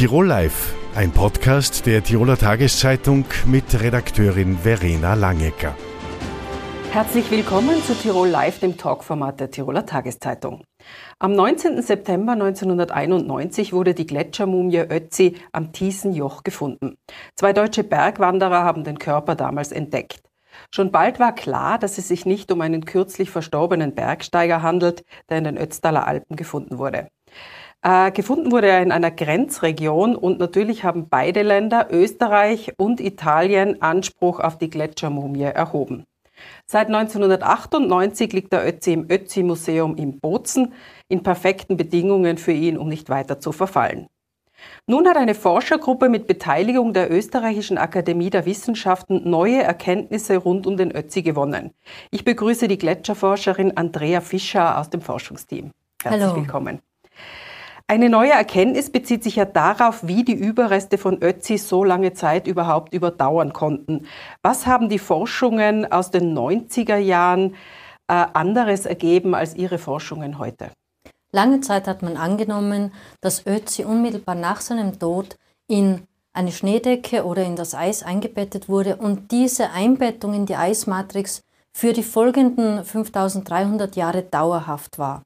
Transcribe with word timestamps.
Tirol 0.00 0.28
Live, 0.28 0.74
ein 0.94 1.10
Podcast 1.10 1.84
der 1.84 2.02
Tiroler 2.02 2.38
Tageszeitung 2.38 3.26
mit 3.44 3.78
Redakteurin 3.78 4.56
Verena 4.56 5.12
Langecker. 5.12 5.76
Herzlich 6.90 7.30
willkommen 7.30 7.82
zu 7.82 7.92
Tirol 7.92 8.28
Live, 8.28 8.60
dem 8.60 8.78
Talkformat 8.78 9.40
der 9.40 9.50
Tiroler 9.50 9.84
Tageszeitung. 9.84 10.64
Am 11.18 11.34
19. 11.34 11.82
September 11.82 12.32
1991 12.32 13.74
wurde 13.74 13.92
die 13.92 14.06
Gletschermumie 14.06 14.86
Ötzi 14.88 15.36
am 15.52 15.70
Thiesenjoch 15.74 16.44
gefunden. 16.44 16.96
Zwei 17.36 17.52
deutsche 17.52 17.84
Bergwanderer 17.84 18.64
haben 18.64 18.84
den 18.84 18.98
Körper 18.98 19.34
damals 19.34 19.70
entdeckt. 19.70 20.22
Schon 20.74 20.92
bald 20.92 21.20
war 21.20 21.34
klar, 21.34 21.78
dass 21.78 21.98
es 21.98 22.08
sich 22.08 22.24
nicht 22.24 22.50
um 22.50 22.62
einen 22.62 22.86
kürzlich 22.86 23.28
verstorbenen 23.28 23.94
Bergsteiger 23.94 24.62
handelt, 24.62 25.04
der 25.28 25.36
in 25.36 25.44
den 25.44 25.58
Ötztaler 25.58 26.06
Alpen 26.06 26.36
gefunden 26.36 26.78
wurde. 26.78 27.08
Äh, 27.82 28.10
gefunden 28.12 28.52
wurde 28.52 28.68
er 28.68 28.82
in 28.82 28.92
einer 28.92 29.10
Grenzregion 29.10 30.14
und 30.14 30.38
natürlich 30.38 30.84
haben 30.84 31.08
beide 31.08 31.42
Länder, 31.42 31.88
Österreich 31.90 32.74
und 32.76 33.00
Italien, 33.00 33.80
Anspruch 33.80 34.38
auf 34.40 34.58
die 34.58 34.68
Gletschermumie 34.68 35.42
erhoben. 35.42 36.04
Seit 36.66 36.88
1998 36.88 38.32
liegt 38.32 38.52
der 38.52 38.66
Ötzi 38.66 38.92
im 38.92 39.10
Ötzi-Museum 39.10 39.96
in 39.96 40.20
Bozen 40.20 40.72
in 41.08 41.22
perfekten 41.22 41.76
Bedingungen 41.76 42.38
für 42.38 42.52
ihn, 42.52 42.78
um 42.78 42.88
nicht 42.88 43.08
weiter 43.08 43.40
zu 43.40 43.52
verfallen. 43.52 44.08
Nun 44.86 45.08
hat 45.08 45.16
eine 45.16 45.34
Forschergruppe 45.34 46.10
mit 46.10 46.26
Beteiligung 46.26 46.92
der 46.92 47.10
Österreichischen 47.10 47.78
Akademie 47.78 48.28
der 48.28 48.44
Wissenschaften 48.44 49.28
neue 49.28 49.62
Erkenntnisse 49.62 50.36
rund 50.36 50.66
um 50.66 50.76
den 50.76 50.94
Ötzi 50.94 51.22
gewonnen. 51.22 51.70
Ich 52.10 52.24
begrüße 52.24 52.68
die 52.68 52.78
Gletscherforscherin 52.78 53.76
Andrea 53.78 54.20
Fischer 54.20 54.78
aus 54.78 54.90
dem 54.90 55.00
Forschungsteam. 55.00 55.70
Herzlich 56.02 56.22
Hallo. 56.22 56.36
willkommen. 56.36 56.80
Eine 57.90 58.08
neue 58.08 58.30
Erkenntnis 58.30 58.88
bezieht 58.88 59.24
sich 59.24 59.34
ja 59.34 59.44
darauf, 59.44 60.06
wie 60.06 60.22
die 60.22 60.32
Überreste 60.32 60.96
von 60.96 61.20
Ötzi 61.20 61.58
so 61.58 61.82
lange 61.82 62.12
Zeit 62.12 62.46
überhaupt 62.46 62.94
überdauern 62.94 63.52
konnten. 63.52 64.06
Was 64.42 64.64
haben 64.68 64.88
die 64.88 65.00
Forschungen 65.00 65.90
aus 65.90 66.12
den 66.12 66.32
90er 66.38 66.98
Jahren 66.98 67.56
äh, 68.06 68.12
anderes 68.32 68.86
ergeben 68.86 69.34
als 69.34 69.56
Ihre 69.56 69.78
Forschungen 69.78 70.38
heute? 70.38 70.70
Lange 71.32 71.62
Zeit 71.62 71.88
hat 71.88 72.02
man 72.02 72.16
angenommen, 72.16 72.92
dass 73.20 73.44
Ötzi 73.44 73.82
unmittelbar 73.82 74.36
nach 74.36 74.60
seinem 74.60 74.96
Tod 74.96 75.34
in 75.66 76.02
eine 76.32 76.52
Schneedecke 76.52 77.24
oder 77.24 77.42
in 77.42 77.56
das 77.56 77.74
Eis 77.74 78.04
eingebettet 78.04 78.68
wurde 78.68 78.98
und 78.98 79.32
diese 79.32 79.72
Einbettung 79.72 80.32
in 80.32 80.46
die 80.46 80.54
Eismatrix 80.54 81.42
für 81.72 81.92
die 81.92 82.04
folgenden 82.04 82.84
5300 82.84 83.96
Jahre 83.96 84.22
dauerhaft 84.22 85.00
war. 85.00 85.24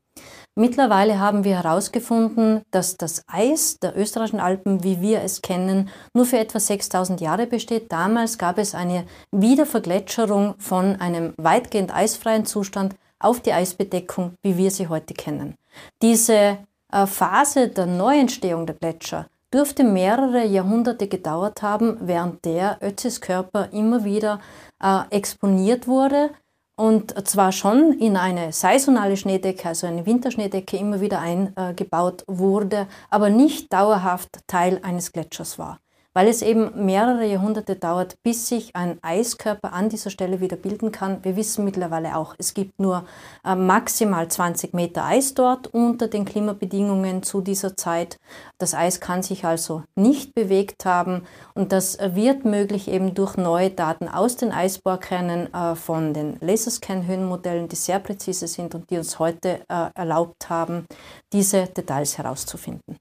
Mittlerweile 0.56 1.18
haben 1.18 1.42
wir 1.42 1.56
herausgefunden, 1.56 2.62
dass 2.70 2.96
das 2.96 3.24
Eis 3.26 3.80
der 3.80 3.98
österreichischen 3.98 4.38
Alpen, 4.38 4.84
wie 4.84 5.00
wir 5.00 5.20
es 5.22 5.42
kennen, 5.42 5.88
nur 6.14 6.26
für 6.26 6.38
etwa 6.38 6.60
6000 6.60 7.20
Jahre 7.20 7.48
besteht. 7.48 7.90
Damals 7.90 8.38
gab 8.38 8.58
es 8.58 8.72
eine 8.72 9.04
Wiedervergletscherung 9.32 10.54
von 10.58 10.94
einem 11.00 11.34
weitgehend 11.38 11.92
eisfreien 11.92 12.46
Zustand 12.46 12.94
auf 13.18 13.40
die 13.40 13.52
Eisbedeckung, 13.52 14.34
wie 14.42 14.56
wir 14.56 14.70
sie 14.70 14.86
heute 14.86 15.14
kennen. 15.14 15.56
Diese 16.02 16.58
äh, 16.92 17.06
Phase 17.06 17.68
der 17.68 17.86
Neuentstehung 17.86 18.64
der 18.66 18.76
Gletscher 18.76 19.26
dürfte 19.52 19.82
mehrere 19.82 20.44
Jahrhunderte 20.44 21.08
gedauert 21.08 21.62
haben, 21.62 21.96
während 22.00 22.44
der 22.44 22.78
Ötzis 22.80 23.20
Körper 23.20 23.70
immer 23.72 24.04
wieder 24.04 24.40
äh, 24.80 25.00
exponiert 25.10 25.88
wurde 25.88 26.30
und 26.76 27.26
zwar 27.28 27.52
schon 27.52 27.92
in 27.92 28.16
eine 28.16 28.52
saisonale 28.52 29.16
Schneedecke, 29.16 29.68
also 29.68 29.86
eine 29.86 30.06
Winterschneedecke, 30.06 30.76
immer 30.76 31.00
wieder 31.00 31.20
eingebaut 31.20 32.24
wurde, 32.26 32.88
aber 33.10 33.30
nicht 33.30 33.72
dauerhaft 33.72 34.40
Teil 34.46 34.80
eines 34.82 35.12
Gletschers 35.12 35.58
war 35.58 35.78
weil 36.14 36.28
es 36.28 36.42
eben 36.42 36.86
mehrere 36.86 37.26
Jahrhunderte 37.26 37.76
dauert, 37.76 38.16
bis 38.22 38.48
sich 38.48 38.74
ein 38.74 38.98
Eiskörper 39.02 39.72
an 39.72 39.88
dieser 39.88 40.10
Stelle 40.10 40.40
wieder 40.40 40.56
bilden 40.56 40.92
kann. 40.92 41.22
Wir 41.24 41.36
wissen 41.36 41.64
mittlerweile 41.64 42.16
auch, 42.16 42.34
es 42.38 42.54
gibt 42.54 42.78
nur 42.80 43.04
äh, 43.44 43.54
maximal 43.56 44.28
20 44.28 44.72
Meter 44.72 45.04
Eis 45.04 45.34
dort 45.34 45.66
unter 45.66 46.08
den 46.08 46.24
Klimabedingungen 46.24 47.22
zu 47.24 47.40
dieser 47.40 47.76
Zeit. 47.76 48.18
Das 48.58 48.74
Eis 48.74 49.00
kann 49.00 49.22
sich 49.22 49.44
also 49.44 49.82
nicht 49.96 50.34
bewegt 50.34 50.84
haben 50.84 51.22
und 51.54 51.72
das 51.72 51.98
wird 52.00 52.44
möglich 52.44 52.88
eben 52.88 53.14
durch 53.14 53.36
neue 53.36 53.70
Daten 53.70 54.08
aus 54.08 54.36
den 54.36 54.52
Eisbohrkernen 54.52 55.52
äh, 55.52 55.74
von 55.74 56.14
den 56.14 56.38
Laserscan-Höhenmodellen, 56.40 57.68
die 57.68 57.76
sehr 57.76 57.98
präzise 57.98 58.46
sind 58.46 58.74
und 58.74 58.88
die 58.90 58.98
uns 58.98 59.18
heute 59.18 59.60
äh, 59.68 59.90
erlaubt 59.94 60.48
haben, 60.48 60.86
diese 61.32 61.66
Details 61.66 62.16
herauszufinden. 62.18 62.96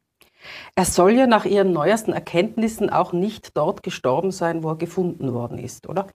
Er 0.76 0.86
soll 0.86 1.14
ja 1.14 1.28
nach 1.28 1.46
ihren 1.46 1.72
neuesten 1.72 2.14
Erkenntnissen 2.14 2.90
auch 2.90 3.14
nicht 3.14 3.56
dort 3.56 3.84
gestorben 3.84 4.32
sein, 4.32 4.64
wo 4.64 4.70
er 4.70 4.78
gefunden 4.78 5.34
worden 5.34 5.58
ist, 5.58 5.88
oder? 5.88 6.08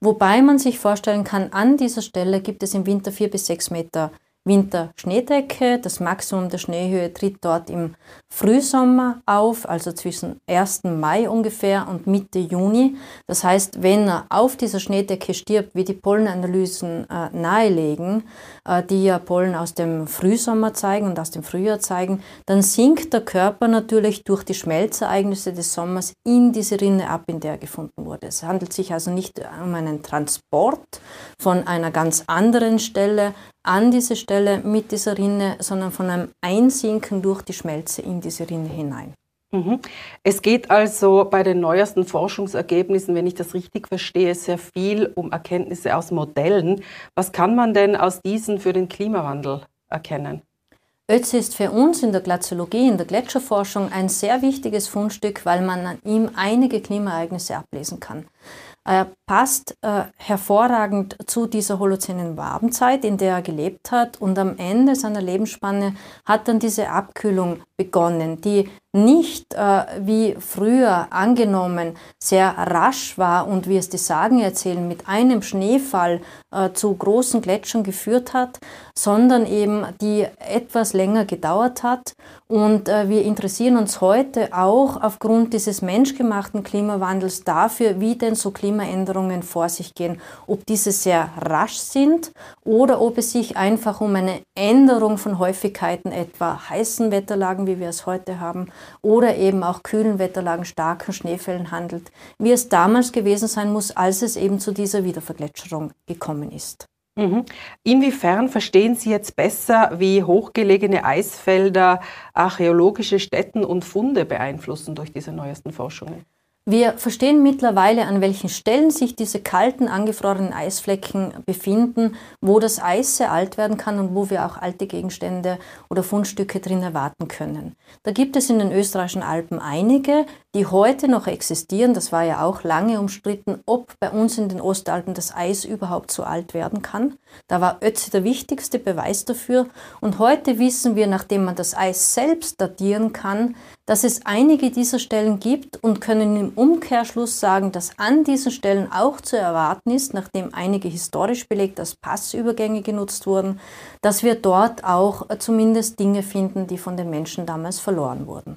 Wobei 0.00 0.42
man 0.42 0.58
sich 0.58 0.78
vorstellen 0.78 1.24
kann, 1.24 1.52
an 1.52 1.76
dieser 1.76 2.02
Stelle 2.02 2.40
gibt 2.40 2.62
es 2.62 2.74
im 2.74 2.86
Winter 2.86 3.10
vier 3.10 3.30
bis 3.30 3.46
sechs 3.46 3.70
Meter 3.70 4.12
Winter-Schneedecke. 4.44 5.78
Das 5.78 6.00
Maximum 6.00 6.48
der 6.48 6.58
Schneehöhe 6.58 7.12
tritt 7.12 7.38
dort 7.40 7.70
im 7.70 7.94
Frühsommer 8.28 9.22
auf, 9.26 9.68
also 9.68 9.92
zwischen 9.92 10.40
1. 10.46 10.84
Mai 10.84 11.28
ungefähr 11.28 11.86
und 11.88 12.06
Mitte 12.06 12.38
Juni. 12.38 12.96
Das 13.26 13.44
heißt, 13.44 13.82
wenn 13.82 14.08
er 14.08 14.26
auf 14.28 14.56
dieser 14.56 14.80
Schneedecke 14.80 15.34
stirbt, 15.34 15.74
wie 15.74 15.84
die 15.84 15.94
Pollenanalysen 15.94 17.08
äh, 17.08 17.30
nahelegen, 17.32 18.24
äh, 18.66 18.82
die 18.82 19.04
ja 19.04 19.18
Pollen 19.18 19.54
aus 19.54 19.74
dem 19.74 20.06
Frühsommer 20.06 20.74
zeigen 20.74 21.06
und 21.06 21.18
aus 21.18 21.30
dem 21.30 21.42
Frühjahr 21.42 21.80
zeigen, 21.80 22.22
dann 22.46 22.62
sinkt 22.62 23.12
der 23.12 23.22
Körper 23.22 23.68
natürlich 23.68 24.24
durch 24.24 24.44
die 24.44 24.54
Schmelzereignisse 24.54 25.52
des 25.52 25.72
Sommers 25.72 26.12
in 26.26 26.52
diese 26.52 26.80
Rinne 26.80 27.08
ab, 27.08 27.22
in 27.28 27.40
der 27.40 27.52
er 27.52 27.58
gefunden 27.58 28.04
wurde. 28.04 28.26
Es 28.26 28.42
handelt 28.42 28.72
sich 28.72 28.92
also 28.92 29.10
nicht 29.10 29.40
um 29.62 29.74
einen 29.74 30.02
Transport 30.02 31.00
von 31.38 31.66
einer 31.66 31.90
ganz 31.90 32.24
anderen 32.26 32.78
Stelle, 32.78 33.34
an 33.64 33.90
diese 33.90 34.14
Stelle 34.14 34.58
mit 34.58 34.92
dieser 34.92 35.18
Rinne, 35.18 35.56
sondern 35.58 35.90
von 35.90 36.08
einem 36.08 36.28
Einsinken 36.40 37.22
durch 37.22 37.42
die 37.42 37.52
Schmelze 37.52 38.02
in 38.02 38.20
diese 38.20 38.48
Rinne 38.48 38.68
hinein. 38.68 39.14
Mhm. 39.50 39.80
Es 40.22 40.42
geht 40.42 40.70
also 40.70 41.26
bei 41.30 41.42
den 41.42 41.60
neuesten 41.60 42.04
Forschungsergebnissen, 42.04 43.14
wenn 43.14 43.26
ich 43.26 43.34
das 43.34 43.54
richtig 43.54 43.88
verstehe, 43.88 44.34
sehr 44.34 44.58
viel 44.58 45.12
um 45.14 45.32
Erkenntnisse 45.32 45.96
aus 45.96 46.10
Modellen. 46.10 46.82
Was 47.14 47.32
kann 47.32 47.54
man 47.54 47.72
denn 47.72 47.96
aus 47.96 48.20
diesen 48.20 48.58
für 48.58 48.72
den 48.72 48.88
Klimawandel 48.88 49.62
erkennen? 49.88 50.42
Ötzi 51.08 51.36
ist 51.36 51.54
für 51.54 51.70
uns 51.70 52.02
in 52.02 52.12
der 52.12 52.22
Glaziologie, 52.22 52.88
in 52.88 52.96
der 52.96 53.06
Gletscherforschung 53.06 53.92
ein 53.92 54.08
sehr 54.08 54.42
wichtiges 54.42 54.88
Fundstück, 54.88 55.44
weil 55.44 55.60
man 55.60 55.86
an 55.86 55.98
ihm 56.04 56.30
einige 56.34 56.80
Klimaereignisse 56.80 57.56
ablesen 57.56 58.00
kann. 58.00 58.26
Passt 59.26 59.74
äh, 59.80 60.02
hervorragend 60.16 61.16
zu 61.26 61.46
dieser 61.46 61.78
holozänen 61.78 62.36
Wabenzeit, 62.36 63.06
in 63.06 63.16
der 63.16 63.36
er 63.36 63.42
gelebt 63.42 63.90
hat. 63.90 64.20
Und 64.20 64.38
am 64.38 64.58
Ende 64.58 64.94
seiner 64.96 65.22
Lebensspanne 65.22 65.94
hat 66.26 66.46
dann 66.46 66.58
diese 66.58 66.90
Abkühlung 66.90 67.62
begonnen, 67.76 68.40
die 68.42 68.68
nicht 68.92 69.54
äh, 69.54 69.84
wie 70.00 70.36
früher 70.38 71.08
angenommen 71.10 71.96
sehr 72.22 72.54
rasch 72.56 73.18
war 73.18 73.48
und 73.48 73.68
wie 73.68 73.76
es 73.76 73.88
die 73.88 73.98
Sagen 73.98 74.38
erzählen, 74.40 74.86
mit 74.86 75.08
einem 75.08 75.42
Schneefall 75.42 76.20
äh, 76.52 76.70
zu 76.72 76.94
großen 76.94 77.40
Gletschern 77.40 77.82
geführt 77.82 78.34
hat, 78.34 78.60
sondern 78.96 79.46
eben 79.46 79.86
die 80.00 80.26
etwas 80.38 80.92
länger 80.92 81.24
gedauert 81.24 81.82
hat. 81.82 82.12
Und 82.46 82.88
äh, 82.88 83.08
wir 83.08 83.22
interessieren 83.24 83.76
uns 83.76 84.00
heute 84.00 84.50
auch 84.52 85.02
aufgrund 85.02 85.54
dieses 85.54 85.82
menschgemachten 85.82 86.62
Klimawandels 86.62 87.42
dafür, 87.42 87.98
wie 87.98 88.14
denn 88.14 88.36
so 88.36 88.52
Klimaänderungen 88.52 89.13
vor 89.42 89.68
sich 89.68 89.94
gehen, 89.94 90.20
ob 90.46 90.66
diese 90.66 90.92
sehr 90.92 91.30
rasch 91.36 91.76
sind 91.76 92.32
oder 92.64 93.00
ob 93.00 93.18
es 93.18 93.32
sich 93.32 93.56
einfach 93.56 94.00
um 94.00 94.14
eine 94.16 94.40
Änderung 94.54 95.18
von 95.18 95.38
Häufigkeiten 95.38 96.12
etwa 96.12 96.68
heißen 96.68 97.10
Wetterlagen, 97.10 97.66
wie 97.66 97.78
wir 97.78 97.88
es 97.88 98.06
heute 98.06 98.40
haben, 98.40 98.68
oder 99.02 99.36
eben 99.36 99.62
auch 99.62 99.82
kühlen 99.82 100.18
Wetterlagen, 100.18 100.64
starken 100.64 101.12
Schneefällen 101.12 101.70
handelt, 101.70 102.10
wie 102.38 102.52
es 102.52 102.68
damals 102.68 103.12
gewesen 103.12 103.48
sein 103.48 103.72
muss, 103.72 103.90
als 103.92 104.22
es 104.22 104.36
eben 104.36 104.58
zu 104.58 104.72
dieser 104.72 105.04
Wiedervergletscherung 105.04 105.92
gekommen 106.06 106.50
ist. 106.50 106.86
Mhm. 107.16 107.44
Inwiefern 107.84 108.48
verstehen 108.48 108.96
Sie 108.96 109.10
jetzt 109.10 109.36
besser, 109.36 109.92
wie 109.98 110.24
hochgelegene 110.24 111.04
Eisfelder 111.04 112.00
archäologische 112.32 113.20
Stätten 113.20 113.64
und 113.64 113.84
Funde 113.84 114.24
beeinflussen 114.24 114.96
durch 114.96 115.12
diese 115.12 115.30
neuesten 115.30 115.70
Forschungen? 115.70 116.24
Wir 116.66 116.94
verstehen 116.96 117.42
mittlerweile, 117.42 118.06
an 118.06 118.22
welchen 118.22 118.48
Stellen 118.48 118.90
sich 118.90 119.14
diese 119.14 119.38
kalten, 119.38 119.86
angefrorenen 119.86 120.54
Eisflecken 120.54 121.34
befinden, 121.44 122.16
wo 122.40 122.58
das 122.58 122.82
Eis 122.82 123.18
sehr 123.18 123.32
alt 123.32 123.58
werden 123.58 123.76
kann 123.76 123.98
und 123.98 124.14
wo 124.14 124.30
wir 124.30 124.46
auch 124.46 124.56
alte 124.56 124.86
Gegenstände 124.86 125.58
oder 125.90 126.02
Fundstücke 126.02 126.60
drin 126.60 126.80
erwarten 126.80 127.28
können. 127.28 127.76
Da 128.02 128.12
gibt 128.12 128.34
es 128.34 128.48
in 128.48 128.60
den 128.60 128.72
österreichischen 128.72 129.22
Alpen 129.22 129.58
einige, 129.58 130.24
die 130.54 130.64
heute 130.64 131.06
noch 131.06 131.26
existieren. 131.26 131.92
Das 131.92 132.12
war 132.12 132.22
ja 132.22 132.42
auch 132.42 132.62
lange 132.62 132.98
umstritten, 132.98 133.60
ob 133.66 133.92
bei 134.00 134.08
uns 134.08 134.38
in 134.38 134.48
den 134.48 134.62
Ostalpen 134.62 135.12
das 135.12 135.36
Eis 135.36 135.66
überhaupt 135.66 136.12
so 136.12 136.22
alt 136.22 136.54
werden 136.54 136.80
kann. 136.80 137.18
Da 137.46 137.60
war 137.60 137.80
Ötzi 137.82 138.10
der 138.10 138.24
wichtigste 138.24 138.78
Beweis 138.78 139.26
dafür. 139.26 139.66
Und 140.00 140.18
heute 140.18 140.58
wissen 140.58 140.96
wir, 140.96 141.08
nachdem 141.08 141.44
man 141.44 141.56
das 141.56 141.76
Eis 141.76 142.14
selbst 142.14 142.58
datieren 142.58 143.12
kann, 143.12 143.54
dass 143.86 144.02
es 144.02 144.24
einige 144.24 144.70
dieser 144.70 144.98
Stellen 144.98 145.40
gibt 145.40 145.82
und 145.82 146.00
können 146.00 146.36
im 146.36 146.52
Umkehrschluss 146.54 147.38
sagen, 147.38 147.70
dass 147.70 147.98
an 147.98 148.24
diesen 148.24 148.50
Stellen 148.50 148.90
auch 148.90 149.20
zu 149.20 149.36
erwarten 149.36 149.90
ist, 149.90 150.14
nachdem 150.14 150.54
einige 150.54 150.88
historisch 150.88 151.46
belegt 151.48 151.78
als 151.78 151.94
Passübergänge 151.94 152.80
genutzt 152.80 153.26
wurden, 153.26 153.60
dass 154.00 154.22
wir 154.22 154.36
dort 154.36 154.84
auch 154.84 155.28
zumindest 155.38 156.00
Dinge 156.00 156.22
finden, 156.22 156.66
die 156.66 156.78
von 156.78 156.96
den 156.96 157.10
Menschen 157.10 157.44
damals 157.44 157.78
verloren 157.78 158.26
wurden. 158.26 158.56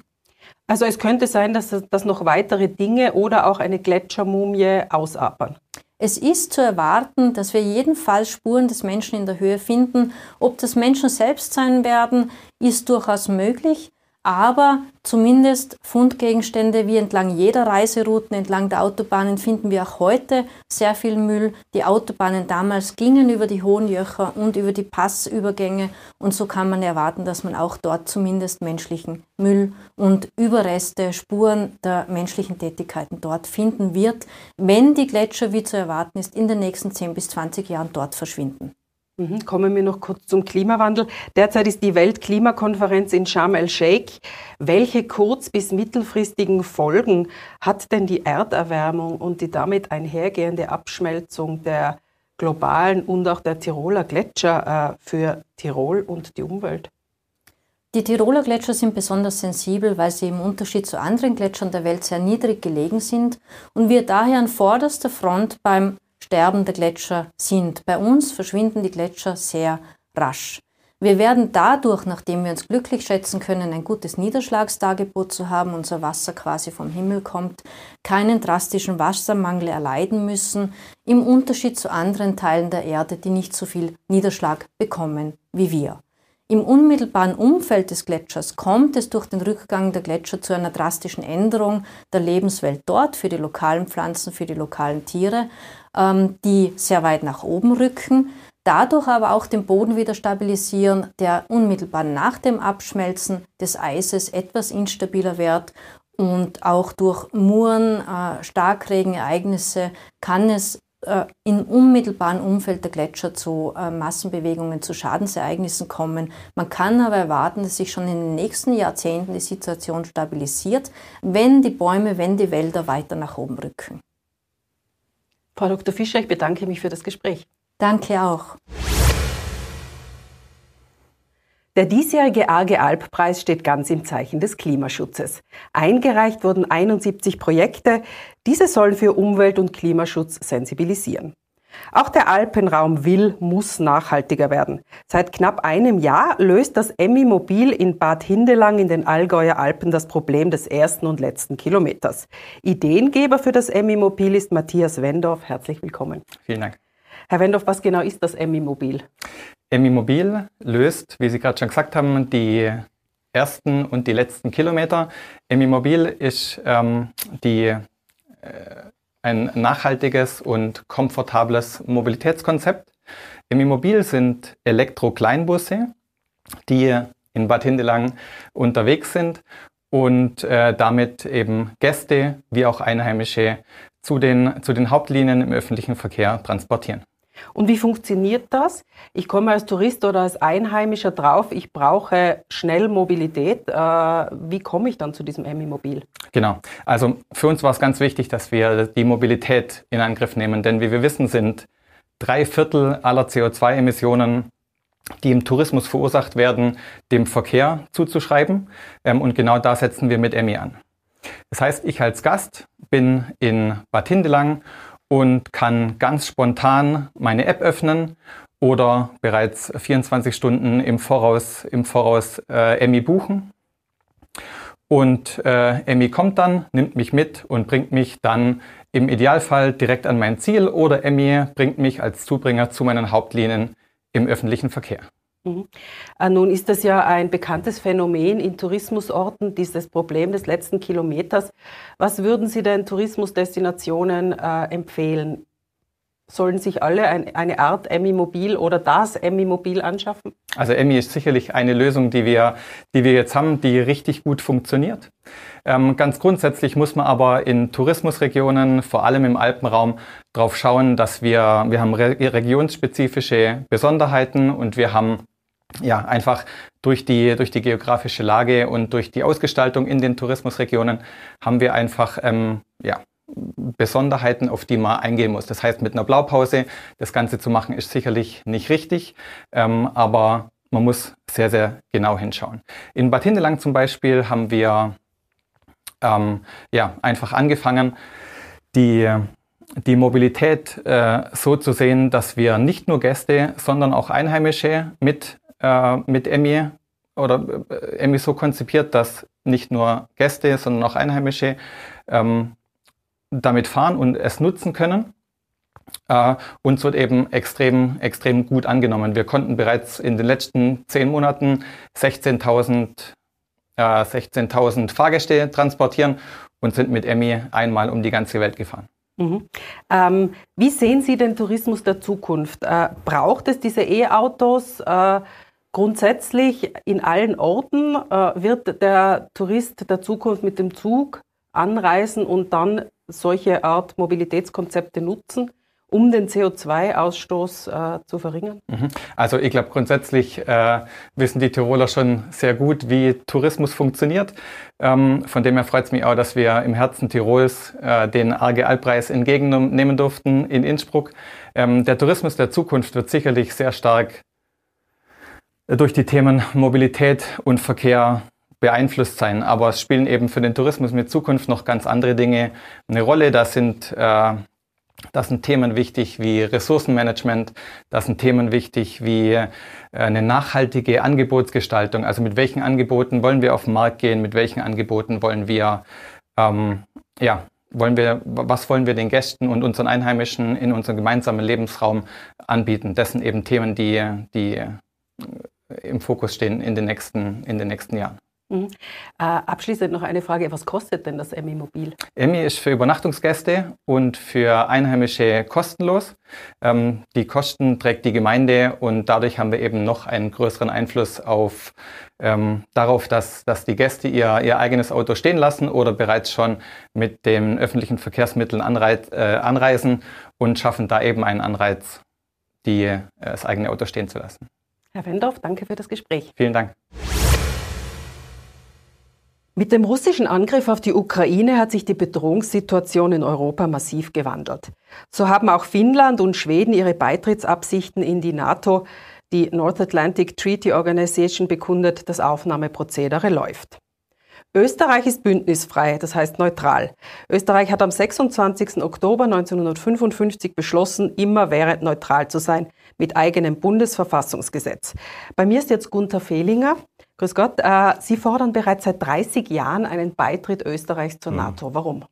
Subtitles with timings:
[0.66, 5.56] Also es könnte sein, dass, dass noch weitere Dinge oder auch eine Gletschermumie ausapern.
[6.00, 10.12] Es ist zu erwarten, dass wir jedenfalls Spuren des Menschen in der Höhe finden.
[10.38, 12.30] Ob das Menschen selbst sein werden,
[12.60, 13.90] ist durchaus möglich
[14.22, 20.94] aber zumindest Fundgegenstände wie entlang jeder Reiserouten, entlang der Autobahnen finden wir auch heute sehr
[20.94, 21.54] viel Müll.
[21.74, 26.68] Die Autobahnen damals gingen über die hohen Jöcher und über die Passübergänge und so kann
[26.68, 33.20] man erwarten, dass man auch dort zumindest menschlichen Müll und Überreste, Spuren der menschlichen Tätigkeiten
[33.20, 34.26] dort finden wird,
[34.56, 38.14] wenn die Gletscher, wie zu erwarten ist, in den nächsten 10 bis 20 Jahren dort
[38.14, 38.74] verschwinden.
[39.20, 41.08] Mhm, kommen wir noch kurz zum Klimawandel.
[41.34, 44.20] Derzeit ist die Weltklimakonferenz in Sharm el-Sheikh.
[44.60, 47.26] Welche kurz- bis mittelfristigen Folgen
[47.60, 51.98] hat denn die Erderwärmung und die damit einhergehende Abschmelzung der
[52.36, 56.88] globalen und auch der Tiroler Gletscher äh, für Tirol und die Umwelt?
[57.96, 62.04] Die Tiroler Gletscher sind besonders sensibel, weil sie im Unterschied zu anderen Gletschern der Welt
[62.04, 63.40] sehr niedrig gelegen sind
[63.74, 67.84] und wir daher an vorderster Front beim Sterben der Gletscher sind.
[67.86, 69.78] Bei uns verschwinden die Gletscher sehr
[70.16, 70.60] rasch.
[71.00, 76.02] Wir werden dadurch, nachdem wir uns glücklich schätzen können, ein gutes Niederschlagstagebot zu haben, unser
[76.02, 77.62] Wasser quasi vom Himmel kommt,
[78.02, 80.74] keinen drastischen Wassermangel erleiden müssen,
[81.04, 86.00] im Unterschied zu anderen Teilen der Erde, die nicht so viel Niederschlag bekommen wie wir.
[86.50, 91.22] Im unmittelbaren Umfeld des Gletschers kommt es durch den Rückgang der Gletscher zu einer drastischen
[91.22, 95.50] Änderung der Lebenswelt dort für die lokalen Pflanzen, für die lokalen Tiere,
[95.96, 98.30] die sehr weit nach oben rücken,
[98.64, 104.70] dadurch aber auch den Boden wieder stabilisieren, der unmittelbar nach dem Abschmelzen des Eises etwas
[104.70, 105.72] instabiler wird
[106.20, 113.72] und auch durch Muren, äh, Starkregenereignisse kann es äh, im unmittelbaren Umfeld der Gletscher zu
[113.76, 116.32] äh, Massenbewegungen, zu Schadensereignissen kommen.
[116.56, 120.90] Man kann aber erwarten, dass sich schon in den nächsten Jahrzehnten die Situation stabilisiert,
[121.22, 124.00] wenn die Bäume, wenn die Wälder weiter nach oben rücken.
[125.58, 125.92] Frau Dr.
[125.92, 127.44] Fischer, ich bedanke mich für das Gespräch.
[127.78, 128.58] Danke auch.
[131.74, 135.40] Der diesjährige Arge Alp-Preis steht ganz im Zeichen des Klimaschutzes.
[135.72, 138.02] Eingereicht wurden 71 Projekte.
[138.46, 141.34] Diese sollen für Umwelt- und Klimaschutz sensibilisieren.
[141.92, 144.82] Auch der Alpenraum will, muss nachhaltiger werden.
[145.06, 150.08] Seit knapp einem Jahr löst das Emmi-Mobil in Bad Hindelang in den Allgäuer Alpen das
[150.08, 152.28] Problem des ersten und letzten Kilometers.
[152.62, 155.44] Ideengeber für das Emmi-Mobil ist Matthias Wendorf.
[155.44, 156.22] Herzlich willkommen.
[156.44, 156.78] Vielen Dank.
[157.28, 159.02] Herr Wendorf, was genau ist das Emmi-Mobil?
[159.70, 162.72] Emmi Mobil löst, wie Sie gerade schon gesagt haben, die
[163.34, 165.10] ersten und die letzten Kilometer.
[165.48, 167.08] Emmi Mobil ist ähm,
[167.44, 167.82] die, äh,
[169.28, 172.90] ein nachhaltiges und komfortables Mobilitätskonzept.
[173.50, 175.94] Emmi Mobil sind Elektro-Kleinbusse,
[176.68, 176.98] die
[177.34, 178.14] in Bad Hindelang
[178.52, 179.42] unterwegs sind
[179.90, 183.58] und äh, damit eben Gäste wie auch Einheimische
[184.02, 187.02] zu den, zu den Hauptlinien im öffentlichen Verkehr transportieren.
[187.54, 188.84] Und wie funktioniert das?
[189.12, 193.68] Ich komme als Tourist oder als Einheimischer drauf, ich brauche schnell Mobilität.
[193.68, 196.02] Äh, wie komme ich dann zu diesem Emmi-Mobil?
[196.32, 196.58] Genau.
[196.84, 200.80] Also für uns war es ganz wichtig, dass wir die Mobilität in Angriff nehmen, denn
[200.80, 201.66] wie wir wissen, sind
[202.18, 204.50] drei Viertel aller CO2-Emissionen
[205.24, 206.78] die im Tourismus verursacht werden,
[207.10, 208.68] dem Verkehr zuzuschreiben.
[209.04, 210.76] Ähm, und genau da setzen wir mit Emmi an.
[211.50, 214.62] Das heißt, ich als Gast bin in Bad Hindelang
[215.08, 218.16] und kann ganz spontan meine App öffnen
[218.60, 223.52] oder bereits 24 Stunden im Voraus, im Voraus äh, Emmy buchen.
[224.88, 230.06] Und äh, Emmy kommt dann, nimmt mich mit und bringt mich dann im Idealfall direkt
[230.06, 233.74] an mein Ziel oder Emmy bringt mich als Zubringer zu meinen Hauptlinien
[234.12, 235.00] im öffentlichen Verkehr.
[235.48, 235.68] Mhm.
[236.18, 241.52] Äh, nun ist das ja ein bekanntes Phänomen in Tourismusorten, dieses Problem des letzten Kilometers.
[241.98, 245.44] Was würden Sie denn Tourismusdestinationen äh, empfehlen?
[246.30, 250.34] Sollen sich alle ein, eine Art Emmy-Mobil oder das Emmy-Mobil anschaffen?
[250.56, 252.56] Also Emmy ist sicherlich eine Lösung, die wir,
[252.94, 255.10] die wir jetzt haben, die richtig gut funktioniert.
[255.64, 259.98] Ähm, ganz grundsätzlich muss man aber in Tourismusregionen, vor allem im Alpenraum,
[260.34, 265.20] darauf schauen, dass wir, wir haben re regionsspezifische Besonderheiten und wir haben
[265.82, 266.44] ja, einfach
[266.82, 271.00] durch die, durch die geografische Lage und durch die Ausgestaltung in den Tourismusregionen
[271.40, 275.46] haben wir einfach ähm, ja, Besonderheiten, auf die man eingehen muss.
[275.46, 276.64] Das heißt, mit einer Blaupause
[276.98, 279.14] das Ganze zu machen, ist sicherlich nicht richtig,
[279.52, 282.62] ähm, aber man muss sehr, sehr genau hinschauen.
[282.94, 284.94] In Bad Hindelang zum Beispiel haben wir
[286.00, 286.40] ähm,
[286.72, 287.96] ja, einfach angefangen,
[288.74, 289.08] die,
[289.86, 295.38] die Mobilität äh, so zu sehen, dass wir nicht nur Gäste, sondern auch Einheimische mit,
[295.60, 296.70] äh, mit EMI
[297.16, 301.56] oder äh, EMI so konzipiert, dass nicht nur Gäste, sondern auch Einheimische
[302.06, 302.52] ähm,
[303.30, 305.14] damit fahren und es nutzen können.
[306.10, 309.14] Uh, uns wird eben extrem, extrem gut angenommen.
[309.14, 311.64] Wir konnten bereits in den letzten zehn Monaten
[311.96, 313.14] 16.000
[313.76, 316.18] äh, 16 Fahrgäste transportieren
[316.60, 318.88] und sind mit Emmy einmal um die ganze Welt gefahren.
[319.16, 319.48] Mhm.
[319.90, 322.62] Ähm, wie sehen Sie den Tourismus der Zukunft?
[322.62, 325.20] Äh, braucht es diese E-Autos äh,
[325.72, 327.94] grundsätzlich in allen Orten?
[327.94, 331.20] Äh, wird der Tourist der Zukunft mit dem Zug
[331.52, 335.50] anreisen und dann solche Art Mobilitätskonzepte nutzen?
[335.90, 338.60] um den CO2-Ausstoß äh, zu verringern?
[338.68, 338.88] Mhm.
[339.16, 340.80] Also ich glaube, grundsätzlich äh,
[341.16, 344.34] wissen die Tiroler schon sehr gut, wie Tourismus funktioniert.
[344.80, 348.32] Ähm, von dem her freut es mich auch, dass wir im Herzen Tirols äh, den
[348.32, 351.10] AGL-Preis entgegennehmen durften in Innsbruck.
[351.54, 354.20] Ähm, der Tourismus der Zukunft wird sicherlich sehr stark
[355.68, 358.22] durch die Themen Mobilität und Verkehr
[358.60, 359.42] beeinflusst sein.
[359.42, 362.50] Aber es spielen eben für den Tourismus mit Zukunft noch ganz andere Dinge
[362.88, 363.30] eine Rolle.
[363.30, 364.34] Da sind äh,
[365.12, 367.52] das sind Themen wichtig wie Ressourcenmanagement,
[367.88, 369.48] das sind Themen wichtig wie äh,
[369.92, 372.04] eine nachhaltige Angebotsgestaltung.
[372.04, 375.84] Also mit welchen Angeboten wollen wir auf den Markt gehen, mit welchen Angeboten wollen wir,
[376.36, 376.82] ähm,
[377.20, 382.04] ja, wollen wir, was wollen wir den Gästen und unseren Einheimischen in unserem gemeinsamen Lebensraum
[382.46, 382.94] anbieten.
[382.94, 384.02] Das sind eben Themen, die,
[384.34, 384.62] die
[385.82, 388.18] im Fokus stehen in den nächsten, in den nächsten Jahren.
[388.50, 388.68] Mhm.
[389.18, 391.94] Äh, abschließend noch eine Frage, was kostet denn das Emmy Mobil?
[392.14, 396.16] Emmy ist für Übernachtungsgäste und für Einheimische kostenlos.
[396.62, 401.20] Ähm, die Kosten trägt die Gemeinde und dadurch haben wir eben noch einen größeren Einfluss
[401.20, 401.74] auf,
[402.22, 406.56] ähm, darauf, dass, dass die Gäste ihr, ihr eigenes Auto stehen lassen oder bereits schon
[406.94, 410.02] mit den öffentlichen Verkehrsmitteln anreiz, äh, anreisen
[410.38, 412.00] und schaffen da eben einen Anreiz,
[412.64, 414.46] die, äh, das eigene Auto stehen zu lassen.
[414.94, 416.32] Herr Wendorf, danke für das Gespräch.
[416.36, 416.74] Vielen Dank.
[419.54, 424.70] Mit dem russischen Angriff auf die Ukraine hat sich die Bedrohungssituation in Europa massiv gewandelt.
[425.12, 428.86] So haben auch Finnland und Schweden ihre Beitrittsabsichten in die NATO,
[429.32, 433.78] die North Atlantic Treaty Organization, bekundet, das Aufnahmeprozedere läuft.
[434.54, 436.94] Österreich ist bündnisfrei, das heißt neutral.
[437.28, 438.82] Österreich hat am 26.
[438.82, 442.68] Oktober 1955 beschlossen, immer während neutral zu sein,
[442.98, 444.94] mit eigenem Bundesverfassungsgesetz.
[445.36, 446.76] Bei mir ist jetzt Gunther Fehlinger.
[447.16, 447.54] Grüß Gott.
[447.58, 451.38] Äh, Sie fordern bereits seit 30 Jahren einen Beitritt Österreichs zur mhm.
[451.38, 451.74] NATO.
[451.74, 452.04] Warum?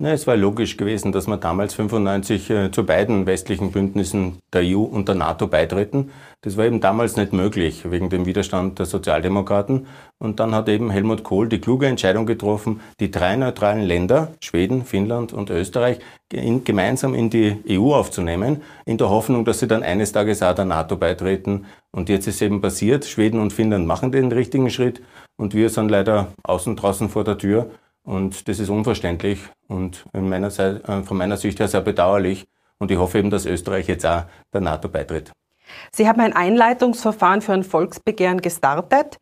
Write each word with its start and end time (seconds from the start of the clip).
Na, 0.00 0.12
es 0.12 0.28
war 0.28 0.36
logisch 0.36 0.76
gewesen, 0.76 1.10
dass 1.10 1.26
wir 1.26 1.38
damals 1.38 1.74
95 1.74 2.50
äh, 2.50 2.70
zu 2.70 2.86
beiden 2.86 3.26
westlichen 3.26 3.72
Bündnissen 3.72 4.38
der 4.52 4.62
EU 4.62 4.82
und 4.82 5.08
der 5.08 5.16
NATO 5.16 5.48
beitreten. 5.48 6.12
Das 6.42 6.56
war 6.56 6.66
eben 6.66 6.80
damals 6.80 7.16
nicht 7.16 7.32
möglich 7.32 7.82
wegen 7.90 8.08
dem 8.08 8.24
Widerstand 8.24 8.78
der 8.78 8.86
Sozialdemokraten. 8.86 9.88
Und 10.18 10.38
dann 10.38 10.54
hat 10.54 10.68
eben 10.68 10.90
Helmut 10.90 11.24
Kohl 11.24 11.48
die 11.48 11.60
kluge 11.60 11.88
Entscheidung 11.88 12.26
getroffen, 12.26 12.80
die 13.00 13.10
drei 13.10 13.34
neutralen 13.34 13.82
Länder, 13.82 14.28
Schweden, 14.40 14.84
Finnland 14.84 15.32
und 15.32 15.50
Österreich, 15.50 15.98
in, 16.32 16.62
gemeinsam 16.62 17.12
in 17.12 17.28
die 17.28 17.56
EU 17.68 17.92
aufzunehmen, 17.92 18.62
in 18.86 18.98
der 18.98 19.10
Hoffnung, 19.10 19.44
dass 19.44 19.58
sie 19.58 19.66
dann 19.66 19.82
eines 19.82 20.12
Tages 20.12 20.44
auch 20.44 20.54
der 20.54 20.64
NATO 20.64 20.96
beitreten. 20.96 21.66
Und 21.90 22.08
jetzt 22.08 22.28
ist 22.28 22.40
eben 22.40 22.60
passiert, 22.60 23.04
Schweden 23.04 23.40
und 23.40 23.52
Finnland 23.52 23.88
machen 23.88 24.12
den 24.12 24.30
richtigen 24.30 24.70
Schritt 24.70 25.02
und 25.36 25.54
wir 25.54 25.70
sind 25.70 25.90
leider 25.90 26.28
außen 26.44 26.76
draußen 26.76 27.08
vor 27.08 27.24
der 27.24 27.38
Tür. 27.38 27.72
Und 28.08 28.48
das 28.48 28.58
ist 28.58 28.70
unverständlich 28.70 29.38
und 29.66 30.06
meiner 30.14 30.50
Seite, 30.50 30.82
äh, 30.90 31.02
von 31.02 31.18
meiner 31.18 31.36
Sicht 31.36 31.60
her 31.60 31.68
sehr 31.68 31.82
bedauerlich. 31.82 32.46
Und 32.78 32.90
ich 32.90 32.96
hoffe 32.96 33.18
eben, 33.18 33.28
dass 33.28 33.44
Österreich 33.44 33.86
jetzt 33.86 34.06
auch 34.06 34.22
der 34.50 34.62
NATO 34.62 34.88
beitritt. 34.88 35.30
Sie 35.92 36.08
haben 36.08 36.18
ein 36.22 36.32
Einleitungsverfahren 36.32 37.42
für 37.42 37.52
ein 37.52 37.64
Volksbegehren 37.64 38.40
gestartet. 38.40 39.18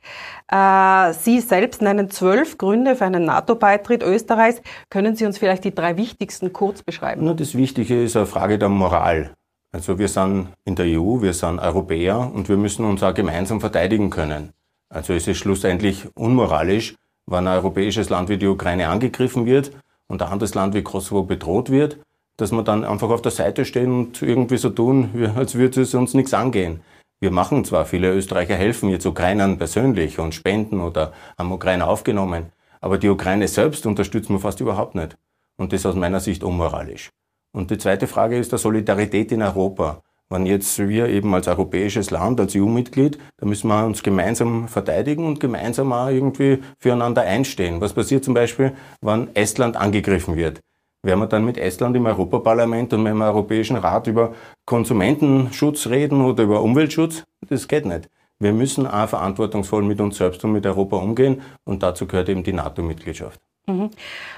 Äh, 0.47 1.13
Sie 1.15 1.41
selbst 1.41 1.83
nennen 1.83 2.11
zwölf 2.11 2.59
Gründe 2.59 2.95
für 2.95 3.07
einen 3.07 3.25
NATO-Beitritt 3.25 4.05
Österreichs. 4.05 4.63
Können 4.89 5.17
Sie 5.17 5.27
uns 5.27 5.39
vielleicht 5.39 5.65
die 5.65 5.75
drei 5.75 5.97
wichtigsten 5.97 6.53
kurz 6.53 6.85
beschreiben? 6.85 7.25
Nur 7.25 7.35
das 7.35 7.57
Wichtige 7.57 8.05
ist 8.05 8.17
eine 8.17 8.27
Frage 8.27 8.57
der 8.57 8.69
Moral. 8.69 9.33
Also 9.73 9.99
wir 9.99 10.07
sind 10.07 10.51
in 10.65 10.77
der 10.77 10.87
EU, 10.87 11.23
wir 11.23 11.33
sind 11.33 11.59
Europäer 11.59 12.31
und 12.33 12.49
wir 12.49 12.57
müssen 12.57 12.85
uns 12.85 13.03
auch 13.03 13.15
gemeinsam 13.15 13.61
verteidigen 13.61 14.11
können. 14.11 14.53
Also 14.89 15.13
es 15.13 15.27
ist 15.27 15.39
schlussendlich 15.39 16.07
unmoralisch, 16.15 16.95
wenn 17.27 17.47
ein 17.47 17.59
europäisches 17.59 18.09
Land 18.09 18.29
wie 18.29 18.39
die 18.39 18.47
Ukraine 18.47 18.89
angegriffen 18.89 19.47
wird 19.47 19.73
und 20.09 20.23
ein 20.23 20.29
anderes 20.29 20.55
Land 20.55 20.75
wie 20.75 20.83
Kosovo 20.83 21.23
bedroht 21.23 21.71
wird, 21.71 21.99
dass 22.37 22.53
wir 22.53 22.63
dann 22.63 22.85
einfach 22.85 23.11
auf 23.11 23.23
der 23.23 23.33
Seite 23.33 23.65
stehen 23.65 23.93
und 23.93 24.23
irgendwie 24.23 24.59
so 24.59 24.71
tun, 24.71 25.33
als 25.37 25.55
würde 25.55 25.83
es 25.83 25.95
uns 25.95 26.15
nichts 26.15 26.35
angehen. 26.35 26.81
Wir 27.19 27.31
machen 27.31 27.65
zwar, 27.65 27.87
viele 27.87 28.13
Österreicher 28.13 28.57
helfen 28.57 28.91
jetzt 28.91 29.07
Ukrainern 29.07 29.57
persönlich 29.57 30.19
und 30.19 30.35
spenden 30.35 30.81
oder 30.81 31.13
haben 31.39 31.51
Ukrainer 31.51 31.89
aufgenommen, 31.89 32.53
aber 32.81 32.99
die 32.99 33.09
Ukraine 33.09 33.49
selbst 33.49 33.87
unterstützen 33.87 34.35
wir 34.35 34.41
fast 34.41 34.61
überhaupt 34.61 34.95
nicht. 34.95 35.17
Und 35.57 35.73
das 35.73 35.81
ist 35.81 35.87
aus 35.87 35.95
meiner 35.95 36.21
Sicht 36.21 36.45
unmoralisch. 36.45 37.11
Und 37.53 37.71
die 37.71 37.79
zweite 37.79 38.07
Frage 38.07 38.37
ist 38.37 38.53
der 38.53 38.59
Solidarität 38.59 39.33
in 39.33 39.41
Europa. 39.41 40.03
Wenn 40.29 40.45
jetzt 40.45 40.77
wir 40.79 41.09
eben 41.09 41.33
als 41.35 41.47
europäisches 41.47 42.11
Land, 42.11 42.41
als 42.41 42.57
EU-Mitglied, 42.57 43.19
da 43.37 43.47
müssen 43.47 43.69
wir 43.69 43.87
uns 43.87 44.03
gemeinsam 44.03 44.67
verteidigen 44.67 45.25
und 45.25 45.39
gemeinsam 45.39 45.93
auch 45.93 46.09
irgendwie 46.09 46.59
füreinander 46.81 47.23
einstehen. 47.23 47.81
Was 47.81 47.93
passiert 47.93 48.25
zum 48.25 48.35
Beispiel, 48.35 48.73
wenn 49.01 49.29
Estland 49.37 49.77
angegriffen 49.77 50.37
wird? 50.37 50.61
Werden 51.05 51.21
wir 51.21 51.29
dann 51.29 51.45
mit 51.45 51.59
Estland 51.59 51.95
im 51.95 52.07
Europaparlament 52.07 52.93
und 52.93 53.05
mit 53.05 53.13
dem 53.13 53.23
Europäischen 53.23 53.77
Rat 53.77 54.09
über 54.09 54.35
Konsumentenschutz 54.65 55.87
reden 55.87 56.21
oder 56.21 56.43
über 56.43 56.61
Umweltschutz? 56.61 57.23
Das 57.49 57.69
geht 57.69 57.87
nicht. 57.87 58.09
Wir 58.41 58.53
müssen 58.53 58.89
auch 58.89 59.09
verantwortungsvoll 59.09 59.85
mit 59.85 60.01
uns 60.01 60.17
selbst 60.17 60.45
und 60.45 60.53
mit 60.53 60.67
Europa 60.67 60.97
umgehen 60.97 61.41
und 61.65 61.85
dazu 61.85 62.07
gehört 62.07 62.29
eben 62.29 62.43
die 62.43 62.53
NATO-Mitgliedschaft. 62.53 63.41
Mhm. 63.69 63.91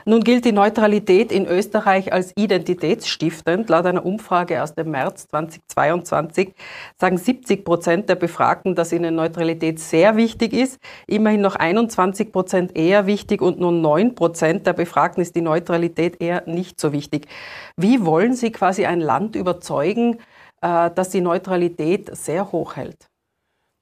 Nun 0.07 0.25
gilt 0.25 0.47
die 0.47 0.53
Neutralität 0.53 1.33
in 1.33 1.47
Österreich 1.47 2.15
als 2.15 2.33
identitätsstiftend. 2.35 3.69
Laut 3.69 3.85
einer 3.85 4.07
Umfrage 4.07 4.63
aus 4.63 4.75
dem 4.75 4.91
März 4.91 5.29
2022 5.29 6.55
sagen 6.99 7.19
70 7.19 7.63
Prozent 7.63 8.09
der 8.09 8.15
Befragten, 8.15 8.75
dass 8.75 8.91
ihnen 8.91 9.15
Neutralität 9.15 9.81
sehr 9.81 10.17
wichtig 10.17 10.55
ist. 10.55 10.81
Immerhin 11.07 11.43
noch 11.43 11.57
21 11.57 12.33
Prozent 12.33 12.75
eher 12.75 13.07
wichtig 13.07 13.43
und 13.43 13.61
nur 13.61 13.73
9 13.73 14.15
Prozent 14.15 14.67
der 14.67 14.73
Befragten 14.73 15.21
ist 15.21 15.37
die 15.37 15.43
Neutralität 15.43 16.23
eher 16.23 16.45
nicht 16.47 16.81
so 16.81 16.95
wichtig. 16.95 17.29
Wie 17.77 18.07
wollen 18.07 18.33
Sie 18.33 18.51
quasi 18.51 18.87
ein 18.87 19.01
Land 19.01 19.37
überzeugen, 19.37 20.21
äh, 20.63 20.91
dass 20.91 21.11
die 21.11 21.21
Neutralität 21.21 22.17
sehr 22.17 22.51
hoch 22.51 22.77
hält? 22.77 23.11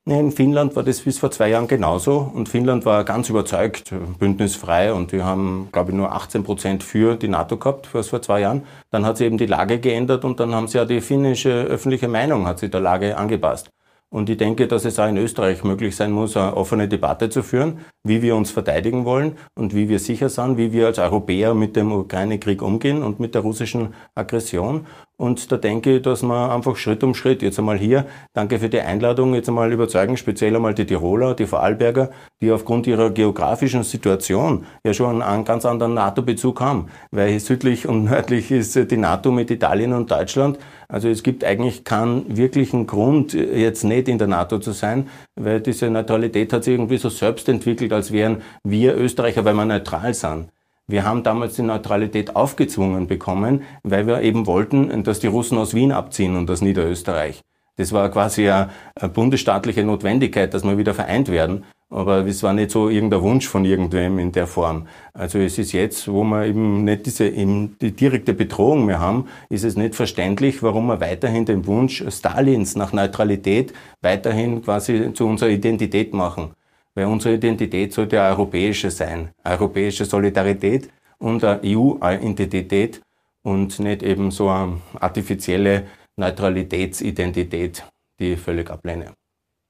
In 0.09 0.31
Finnland 0.31 0.77
war 0.77 0.85
das 0.85 1.01
bis 1.01 1.19
vor 1.19 1.33
zwei 1.33 1.49
Jahren 1.51 1.67
genauso 1.67 2.31
und 2.33 2.49
Finnland 2.49 2.85
war 2.85 3.03
ganz 3.03 3.29
überzeugt, 3.29 3.93
bündnisfrei 4.21 4.93
und 4.93 5.11
wir 5.11 5.25
haben, 5.25 5.69
glaube 5.73 5.91
ich, 5.91 5.97
nur 5.97 6.13
18 6.13 6.45
Prozent 6.45 6.85
für 6.85 7.17
die 7.17 7.27
NATO 7.27 7.57
gehabt, 7.57 7.93
was 7.93 8.11
vor 8.11 8.23
zwei 8.23 8.43
Jahren. 8.43 8.63
Dann 8.93 9.05
hat 9.05 9.17
sich 9.17 9.27
eben 9.27 9.37
die 9.37 9.47
Lage 9.47 9.81
geändert 9.81 10.25
und 10.25 10.39
dann 10.39 10.55
haben 10.55 10.69
sie 10.69 10.79
ja 10.79 10.85
die 10.85 11.01
finnische 11.01 11.51
öffentliche 11.51 12.07
Meinung 12.07 12.47
hat 12.47 12.61
sich 12.61 12.71
der 12.71 12.83
Lage 12.83 13.17
angepasst. 13.17 13.73
Und 14.09 14.31
ich 14.31 14.37
denke, 14.37 14.69
dass 14.69 14.85
es 14.85 15.01
auch 15.01 15.09
in 15.09 15.17
Österreich 15.17 15.65
möglich 15.65 15.97
sein 15.97 16.13
muss, 16.13 16.37
eine 16.37 16.57
offene 16.57 16.87
Debatte 16.87 17.29
zu 17.29 17.43
führen, 17.43 17.81
wie 18.05 18.23
wir 18.23 18.37
uns 18.37 18.53
verteidigen 18.53 19.05
wollen 19.05 19.37
und 19.57 19.75
wie 19.75 19.89
wir 19.89 19.99
sicher 19.99 20.29
sind, 20.29 20.57
wie 20.57 20.73
wir 20.73 20.87
als 20.87 21.01
Europäer 21.01 21.55
mit 21.55 21.75
dem 21.75 21.91
Ukraine-Krieg 21.91 22.63
umgehen 22.63 23.03
und 23.03 23.19
mit 23.19 23.35
der 23.35 23.43
russischen 23.43 23.95
Aggression. 24.15 24.87
Und 25.19 25.51
da 25.51 25.57
denke 25.57 25.97
ich, 25.97 26.03
dass 26.03 26.23
man 26.23 26.51
einfach 26.51 26.77
Schritt 26.77 27.03
um 27.03 27.15
Schritt, 27.15 27.41
jetzt 27.41 27.59
einmal 27.59 27.79
hier, 27.79 28.05
danke 28.35 28.59
für 28.59 28.69
die 28.69 28.81
Einladung, 28.81 29.35
jetzt 29.35 29.49
einmal 29.49 29.73
überzeugen, 29.73 30.19
speziell 30.19 30.55
einmal 30.55 30.75
die 30.75 30.85
Tiroler, 30.85 31.35
die 31.35 31.47
Vorarlberger, 31.47 32.11
die 32.43 32.53
aufgrund 32.53 32.87
ihrer 32.87 33.09
geografischen 33.09 33.83
Situation 33.83 34.67
ja 34.85 34.93
schon 34.93 35.23
einen 35.23 35.47
ganz 35.47 35.65
anderen 35.65 35.95
NATO-Bezug 35.95 36.61
haben. 36.61 36.89
Weil 37.13 37.41
südlich 37.41 37.89
und 37.89 38.05
nördlich 38.05 38.51
ist 38.51 38.75
die 38.91 38.97
NATO 38.99 39.31
mit 39.31 39.51
Italien 39.51 39.95
und 39.95 40.11
Deutschland. 40.11 40.59
Also 40.89 41.09
es 41.09 41.23
gibt 41.23 41.45
eigentlich 41.45 41.85
keinen 41.85 42.37
wirklichen 42.37 42.87
Grund, 42.87 43.33
jetzt 43.33 43.85
nicht 43.85 44.09
in 44.09 44.19
der 44.19 44.29
NATO 44.29 44.59
zu 44.59 44.73
sein, 44.73 45.09
weil 45.35 45.61
diese 45.63 45.91
Neutralität 45.91 46.53
hat 46.53 46.65
sich 46.65 46.75
irgendwie 46.75 46.99
so 46.99 47.09
selbst 47.09 47.49
entwickelt, 47.49 47.93
als 47.95 48.13
wären 48.13 48.43
wir 48.65 48.95
Österreicher, 48.95 49.47
weil 49.47 49.55
wir 49.55 49.65
neutral 49.65 50.13
sind. 50.13 50.49
Wir 50.89 51.05
haben 51.05 51.25
damals 51.25 51.57
die 51.57 51.63
Neutralität 51.63 52.37
aufgezwungen 52.37 53.09
bekommen, 53.09 53.63
weil 53.83 54.07
wir 54.07 54.23
eben 54.23 54.47
wollten, 54.47 55.03
dass 55.03 55.19
die 55.19 55.27
Russen 55.27 55.59
aus 55.59 55.75
Wien 55.75 55.91
abziehen 55.91 56.37
und 56.37 56.49
aus 56.49 56.61
Niederösterreich. 56.61 57.43
Das 57.75 57.91
war 57.93 58.09
quasi 58.09 58.49
eine, 58.49 58.71
bundesstaatliche 59.13 59.83
Notwendigkeit, 59.83 60.55
dass 60.55 60.63
wir 60.63 60.79
wieder 60.79 60.95
vereint 60.95 61.29
werden. 61.29 61.65
Aber 61.91 62.25
es 62.27 62.43
war 62.45 62.53
nicht 62.53 62.71
so 62.71 62.89
irgendein 62.89 63.23
Wunsch 63.23 63.49
von 63.49 63.65
irgendwem 63.65 64.21
in 64.21 64.31
der 64.31 64.47
Form. 64.47 64.87
Also 65.13 65.41
es 65.41 65.59
ist 65.59 65.73
jetzt, 65.73 66.07
wo 66.07 66.23
wir 66.23 66.47
eben 66.47 66.85
nicht 66.85 67.07
diese 67.07 67.29
eben 67.29 67.77
die 67.81 67.91
direkte 67.91 68.33
Bedrohung 68.33 68.87
mehr 68.87 69.01
haben, 69.01 69.27
ist 69.51 69.65
es 69.65 69.77
nicht 69.77 69.97
verständlich, 69.97 70.63
warum 70.63 70.87
wir 70.87 71.01
weiterhin 71.01 71.45
den 71.45 71.67
Wunsch 71.67 72.05
Stalins 72.11 72.77
nach 72.77 72.93
Neutralität 72.93 73.73
weiterhin 74.03 74.63
quasi 74.63 75.13
zu 75.15 75.27
unserer 75.27 75.51
Identität 75.51 76.15
machen 76.15 76.56
weil 76.97 77.07
unsere 77.07 77.35
Identität 77.35 77.93
sollte 77.93 78.19
europäische 78.19 78.91
sein. 78.91 79.31
Europäische 79.45 80.05
Solidarität 80.05 80.91
und 81.19 81.45
EU-Identität 81.45 83.03
und 83.43 83.79
nicht 83.79 84.03
eben 84.03 84.31
so 84.33 84.49
eine 84.49 84.81
artifizielle 84.99 85.87
Neutralitätsidentität, 86.17 87.85
die 88.19 88.33
ich 88.33 88.41
völlig 88.41 88.71
ablehne. 88.71 89.13